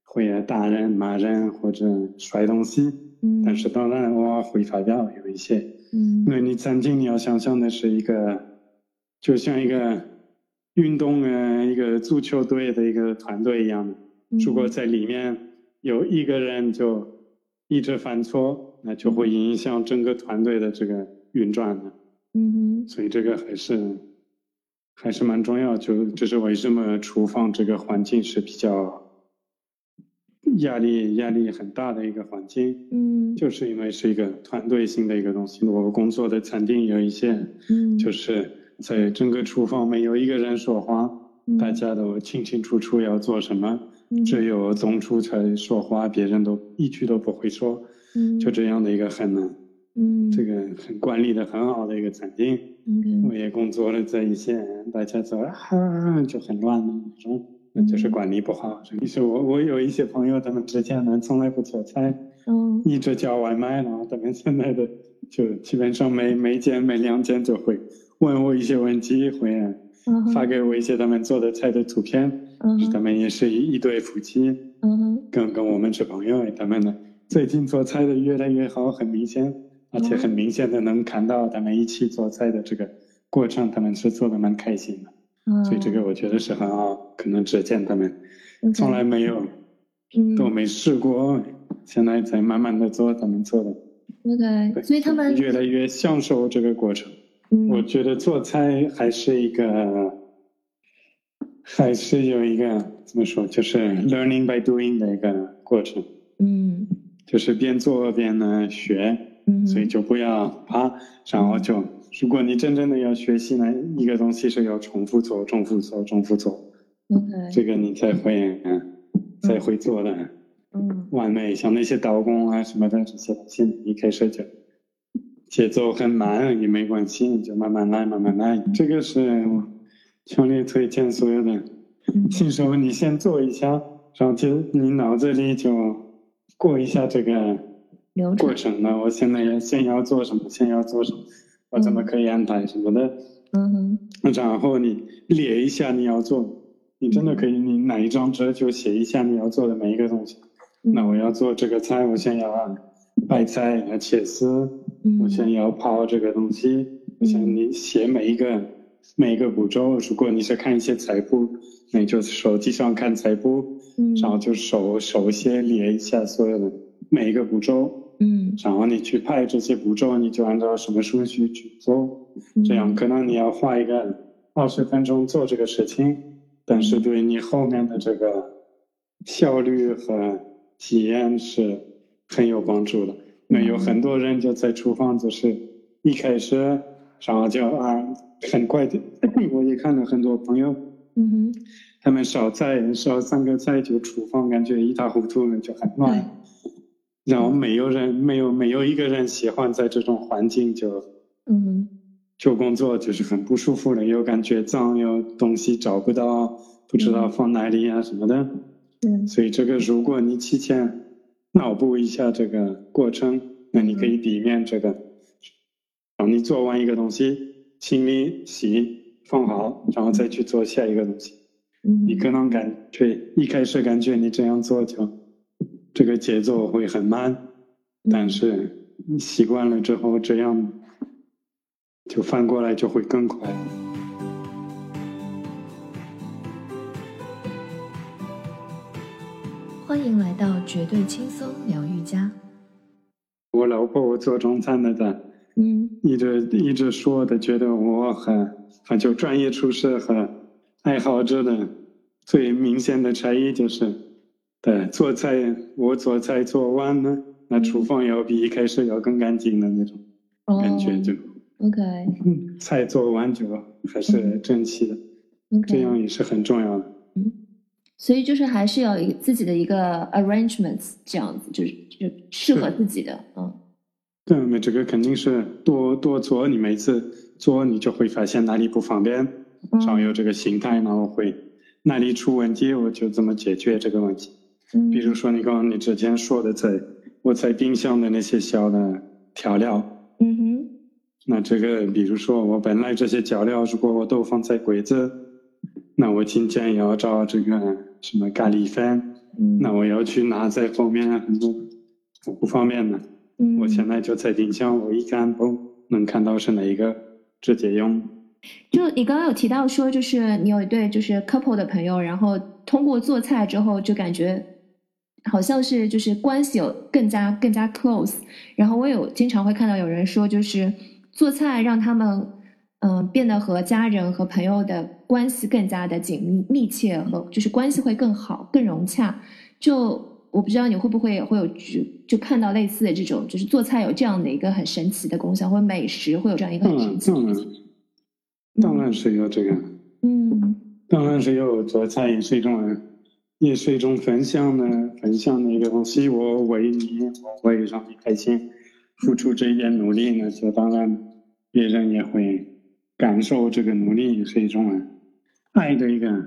[0.03, 1.85] 会打人、骂人或者
[2.17, 5.57] 摔东西，嗯，但是当然我会发飙，有一些。
[5.91, 8.59] 嗯因为你餐厅你要想象的是一个，
[9.21, 9.99] 就像一个
[10.75, 13.95] 运动呃一个足球队的一个团队一样的。
[14.45, 15.35] 如果在里面
[15.81, 17.07] 有一个人就
[17.67, 21.91] 一直犯错，那就会影响整个团队的这个运转的。
[22.33, 23.97] 嗯哼所以这个还是
[25.01, 25.77] 还是蛮重要。
[25.77, 29.05] 就就是为什么厨房这个环境是比较
[30.57, 35.65] 压力压力很大的一个环境，嗯就是因为是一个团队性的一个东西。
[35.65, 41.09] 我工作的餐厅有一些，嗯就是在整个厨房没有一个人说话，
[41.45, 43.79] 嗯大家都清清楚楚要做什么，
[44.09, 47.83] 嗯只有总厨才说话，别人都一句都不会说，
[48.15, 49.35] 嗯就这样的一个很
[49.95, 52.57] 嗯这个很管理的很好的一个餐厅。
[53.27, 58.81] 我也工作了在一线大家走啊就很乱的那种，那就是管理不好。
[59.01, 62.17] 于是我我有一些朋友，他们之前呢从来不做菜，
[62.47, 64.87] 嗯一直叫外卖，然后他们现在的
[65.29, 67.79] 就基本上每每间每两间就会
[68.19, 69.61] 问我一些问题，会
[70.33, 72.45] 发给我一些他们做的菜的图片。
[72.61, 74.49] 嗯他们也是一一对夫妻，
[74.81, 75.21] 嗯哼。
[75.31, 76.93] 跟跟我们是朋友，他们呢
[77.27, 79.53] 最近做菜的越来越好，很明显，
[79.91, 82.89] 而且很明显的能看到他们一起做菜的这个
[83.29, 85.11] 过程，他们是做的蛮开心的，
[85.45, 87.13] 嗯所以这个我觉得是很好。
[87.17, 88.21] 可能之前他们
[88.73, 89.45] 从来没有
[90.15, 91.41] 嗯都没试过，
[91.85, 93.69] 现在在慢慢的做，他们做的
[94.23, 97.11] OK，所以他们越来越享受这个过程。
[97.51, 100.13] 嗯我觉得做菜还是一个，
[101.63, 106.03] 还是有一个怎么说，就是 learning by doing 的一个过程。
[106.37, 106.87] 嗯
[107.25, 109.28] 就是边做边呢学，嗯
[109.65, 110.93] 所以就不要怕，
[111.31, 111.83] 然后就
[112.21, 113.65] 如果你真正的要学习呢，
[113.97, 116.53] 一个东西是要重复做、重复做、重复做
[117.09, 118.95] ，OK 这个你才会嗯
[119.41, 120.11] 才会做的
[120.73, 121.53] 嗯完美。
[121.53, 124.43] 像那些刀工啊什么的这些东西，一开始就
[125.47, 128.57] 节奏很慢也没关系，你就慢慢来，慢慢来。
[128.73, 129.63] 这个是我
[130.25, 131.51] 强烈推荐所有的
[132.13, 133.81] 嗯新手，你先做一下，
[134.17, 135.95] 然后就你脑子里就
[136.57, 137.69] 过一下这个。
[138.13, 141.19] 流过程程呢，我现在要先要做什么，先要做什么，
[141.69, 143.13] 我怎么可以安排什么的，
[143.53, 143.99] 嗯哼。
[144.33, 146.63] 然后你列一下你要做，
[146.99, 150.37] 你真的可以，你哪一张纸就写一下你要做的每一个东西。
[150.83, 150.93] 嗯。
[150.93, 152.75] 那我要做这个菜，我先要
[153.27, 154.69] 白菜要切丝，
[155.03, 155.19] 嗯。
[155.21, 156.87] 我先要泡这个东西，
[157.19, 158.65] 我想你写每一个
[159.15, 159.97] 每一个步骤。
[159.97, 161.47] 如果你是看一些菜谱，
[161.91, 164.15] 那你就手机上看菜谱，嗯。
[164.15, 166.71] 然后就手手写列一下所有的
[167.07, 168.05] 每一个步骤。
[168.21, 172.27] 嗯然后你去拍这些步骤，你就按照什么顺序去做，
[172.65, 174.13] 这样可能你要花一个
[174.53, 176.17] 二十分钟做这个事情，
[176.65, 178.51] 但是对你后面的这个
[179.25, 180.37] 效率和
[180.77, 181.79] 体验是
[182.27, 183.15] 很有帮助的。
[183.47, 185.57] 那有很多人就在厨房就是
[186.01, 186.57] 一开始，
[187.21, 188.05] 然后就啊
[188.51, 188.99] 很快的，
[189.53, 190.75] 我也看了很多朋友，
[191.15, 191.53] 嗯哼
[192.01, 196.35] 他们烧菜烧三个菜就厨房感觉一塌糊涂了，就很乱。
[197.29, 201.03] 然后没有人没有没有一个人喜欢在这种环境就
[201.45, 201.89] 嗯哼
[202.37, 206.57] 就工作，就是很不舒服的，又感觉脏，又东西找不到，
[206.87, 208.49] 不知道放哪里啊什么的。
[209.05, 211.05] 嗯所以这个如果你提前
[211.51, 214.89] 脑补一下这个过程，那你可以避免这个。
[216.17, 217.37] 然后你做完一个东西，
[217.79, 221.33] 清理、洗、放好，然后再去做下一个东西。
[221.83, 225.09] 嗯你可能感觉一开始感觉你这样做就
[225.93, 227.31] 这个节奏会很慢，
[228.03, 230.71] 嗯但是你习惯了之后，这样
[232.09, 233.49] 就翻过来就会更快。
[239.85, 242.31] 欢迎来到绝对轻松疗愈家。
[243.51, 250.29] 我老婆我做中餐的，的嗯一直一直说的，觉得我很很就专业厨师和
[250.83, 251.67] 爱好者的
[252.23, 253.93] 最明显的差异就是，
[254.61, 259.97] 对做菜我做菜做完了，那厨房要比一开始要更干净的那种
[260.61, 261.13] 感觉就。
[261.13, 261.15] 哦
[261.59, 261.81] OK
[262.25, 263.45] 嗯，菜做完就
[263.93, 264.97] 还是整齐的
[265.67, 266.85] 这样也是很重要的。
[267.15, 267.31] 嗯
[267.97, 273.53] 所以就是还是要自己的一个 arrangements，这样子就是就适合自己的，嗯
[274.23, 279.27] 对，那这个肯定是多多做，你每次做你就会发现哪里不方便，
[279.85, 281.35] 少有这个心态，然后会
[281.81, 284.31] 哪里出问题我就怎么解决这个问题。
[284.73, 286.79] 嗯，比如说你刚刚你之前说的，在
[287.21, 289.01] 我在冰箱的那些小的
[289.33, 289.83] 调料，
[290.19, 290.69] 嗯哼，
[291.25, 295.11] 那这个比如说我本来这些调料如果我都放在柜子，
[295.95, 301.53] 那我今天要找这个什么咖喱粉，嗯，那我要去拿在后面很多
[302.39, 302.99] 不方便的。
[303.37, 305.57] 嗯，我现在就在冰箱，我一看哦，
[305.89, 306.95] 能看到是哪一个，
[307.41, 308.01] 直接用。
[308.71, 314.45] 就你刚刚有提到说，就是你有一对就是 couple 的朋友，然后通过做菜之后，就感觉
[315.25, 318.15] 好像是就是关系有更加更加 close。
[318.55, 320.73] 然后我有经常会看到有人说，就是
[321.11, 322.07] 做菜让他们
[322.79, 329.21] 嗯、呃变得和家人和朋友的关系更加的紧密密切和就是关系会更好更融洽。
[329.59, 337.35] 就我不知道你会不会也会有就就看到类似的这种，就是做菜有这样的一个很神奇的功效，或者美食会有这样一个很嗯，神奇的当然，
[338.61, 339.51] 当然是有这个，
[340.03, 340.55] 嗯
[340.87, 342.77] 当然是有做菜也是一种，
[343.39, 344.65] 也是一种分享的
[345.01, 346.07] 分享的一个东西。
[346.09, 348.51] 我为你，我为让你开心，
[348.97, 351.09] 付出这一点努力呢，就当然
[351.49, 352.45] 别人也会
[352.97, 354.81] 感受这个努力，也是一种
[355.53, 356.21] 爱的一个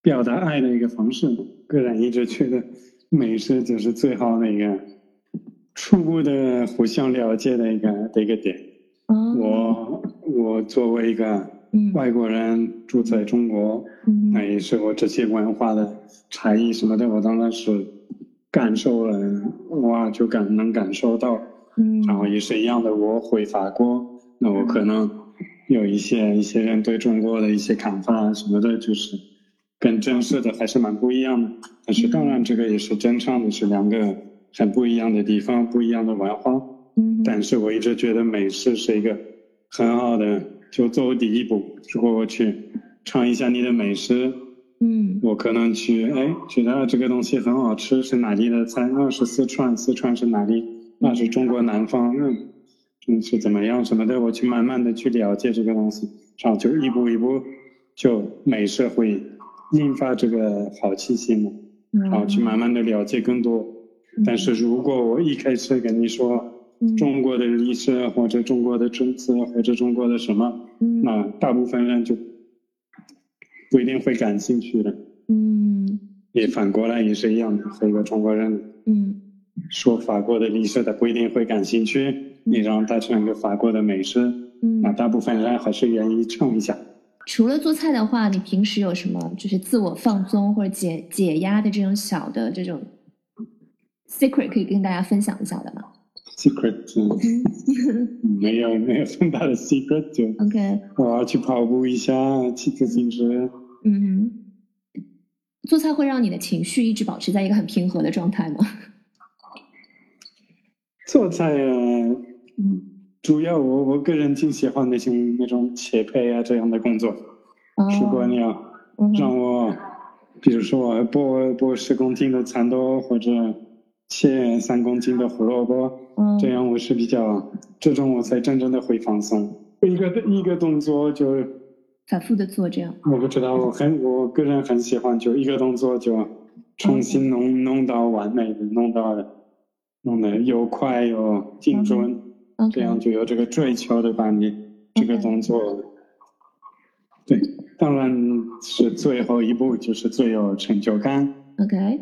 [0.00, 1.28] 表达爱的一个方式。
[1.66, 2.64] 个人一直觉得
[3.10, 4.80] 美食就是最好的一个
[5.74, 8.58] 初步的互相了解的一个的一个点。
[9.08, 11.50] 哦，我我作为一个嗯
[11.94, 17.86] 外国人住在中国，嗯那也是我这些文化的差异什么的，我当然是
[18.50, 19.18] 感受了，
[19.70, 21.40] 哇，就感能感受到。
[21.76, 25.10] 嗯，然后也是一样的，我回法国，那我可能
[25.68, 29.16] 有一些一些人对中国的一些看法什么的，就是
[29.78, 31.50] 跟真实的还是蛮不一样的。
[31.86, 34.14] 但是当然这个也是正常的，是两个
[34.54, 36.52] 很不一样的地方，不一样的文化。
[36.96, 39.18] 嗯但是我一直觉得美食是一个
[39.70, 40.42] 很好的，
[40.72, 41.76] 就作为第一步。
[41.92, 42.70] 如果我去
[43.04, 44.32] 尝一下你的美食，
[44.80, 48.88] 嗯我可能去，哎，觉得这个东西很好吃，是哪里的菜？
[48.92, 50.64] 那是四川，四川是哪里？
[50.98, 52.48] 那是中国南方，嗯，
[53.06, 54.18] 嗯是怎么样什么的？
[54.18, 56.08] 我去慢慢的去了解这个东西，
[56.38, 57.42] 然后就一步一步，
[57.94, 59.22] 就美食会
[59.72, 61.50] 引发这个好奇心嘛，
[61.92, 63.66] 嗯，然后去慢慢的了解更多。
[64.24, 66.51] 但是如果我一开始跟你说嗯
[66.96, 72.16] 中国的历史或者中国的政策或者中国的什么，嗯那大部分人就
[73.70, 74.96] 不一定会感兴趣的。
[75.28, 76.00] 嗯
[76.32, 79.20] 也反过来也是一样的，和一个中国人嗯
[79.70, 82.32] 说法国的历史，他不一定会感兴趣。
[82.44, 84.18] 你让他尝一个法国的美食，
[84.62, 86.76] 嗯那嗯，大部分人还是愿意尝一下。
[87.26, 92.82] 除了做菜的话，你平时有什么就是自我放松或者解解压的这种小的这种
[94.08, 95.82] secret 可以跟大家分享一下的吗
[96.36, 102.12] Secret 嗯 没有没有很大的 secret，就？OK，我要去跑步一下，
[102.56, 103.50] 骑自行车。
[103.84, 104.30] 嗯，
[105.68, 108.58] 做菜会让你的情绪一直保持在一个很平和的状态吗？
[111.06, 111.76] 做菜啊，
[112.56, 112.82] 嗯，
[113.22, 117.14] 主要我我个人挺喜欢那些那种切配啊这样的工作。
[118.00, 118.50] 如果哦，你要
[118.98, 119.74] 嗯让我，
[120.40, 123.30] 比如说我剥剥十公斤的蚕豆，或者
[124.08, 129.58] 切三公斤的胡萝卜，嗯这样我是比较，这种我才真正的会放松。
[129.82, 131.44] 一个一个动作就，
[132.06, 136.28] 反复的做这样，我不知道，我很我个人很喜欢，就一个动作就
[136.76, 139.16] 重新弄弄到完美的，弄到
[140.02, 142.20] 弄得又快又精准
[142.70, 144.54] 这样就有这个追求的把你
[144.94, 145.82] 这个动作。
[147.24, 147.40] 对，
[147.78, 151.34] 当然是最后一步，就是最有成就感。
[151.58, 152.00] OK，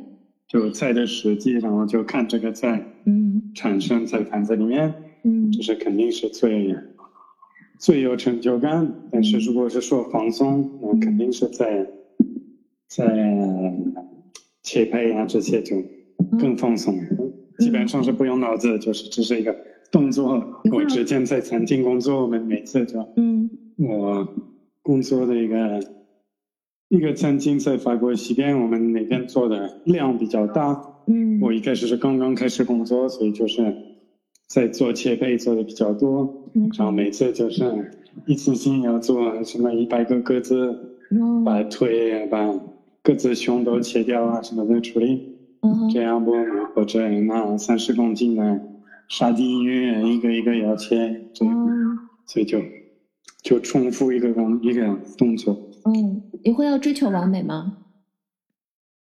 [0.51, 3.53] 就菜的实际，然后就看这个菜嗯。
[3.55, 4.92] 产生在盘子里面，
[5.22, 5.53] 嗯。
[5.53, 6.74] 这是肯定是最
[7.78, 8.92] 最有成就感。
[9.12, 11.86] 但是如果是说放松，那肯定是在
[12.88, 13.72] 在
[14.64, 15.80] 切配啊这些就
[16.36, 16.98] 更放松，
[17.59, 19.57] 基本上是不用脑子，就是只是一个
[19.92, 20.44] 动作。
[20.72, 23.48] 我之前在餐厅工作，我们每次就嗯。
[23.76, 24.26] 我
[24.82, 25.80] 工作的一个
[26.91, 30.82] 一个餐厅在法国西边，我们那边做的量比较大。
[31.07, 33.72] 嗯，我一开始是刚刚开始工作，所以就是
[34.49, 37.93] 在做切配做的比较多，嗯然后每次就是
[38.26, 42.61] 一次性要做什么一百个鸽子，嗯把腿把
[43.05, 46.32] 鸽子胸都切掉啊什么的处理，嗯这样不
[46.74, 48.61] 或者拿三十公斤的
[49.09, 51.57] 沙丁鱼一个一个要切，这样。
[51.57, 51.70] 哦
[52.26, 52.61] 所以就
[53.43, 55.70] 就重复一个工一个动作。
[55.85, 57.78] 嗯，你会要追求完美吗？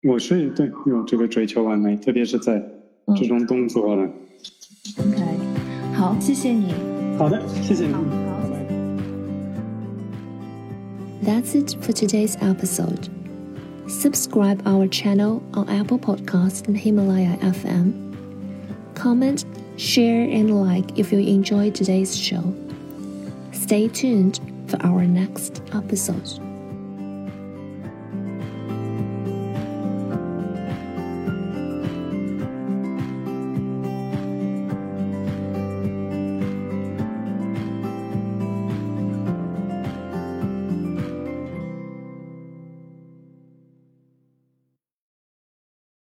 [0.07, 2.63] 我是对有这个追求完美，特别是在
[3.17, 4.05] 这种动作了。
[4.99, 5.23] 嗯、OK，
[5.95, 6.75] 好，谢谢你。
[7.17, 7.95] 好的，谢谢你。
[11.25, 13.09] That's it for today's episode.
[13.87, 17.93] Subscribe our channel on Apple Podcasts and Himalaya FM.
[18.95, 19.43] Comment,
[19.79, 22.53] share, and like if you enjoyed today's show.
[23.53, 26.44] Stay tuned for our next episode.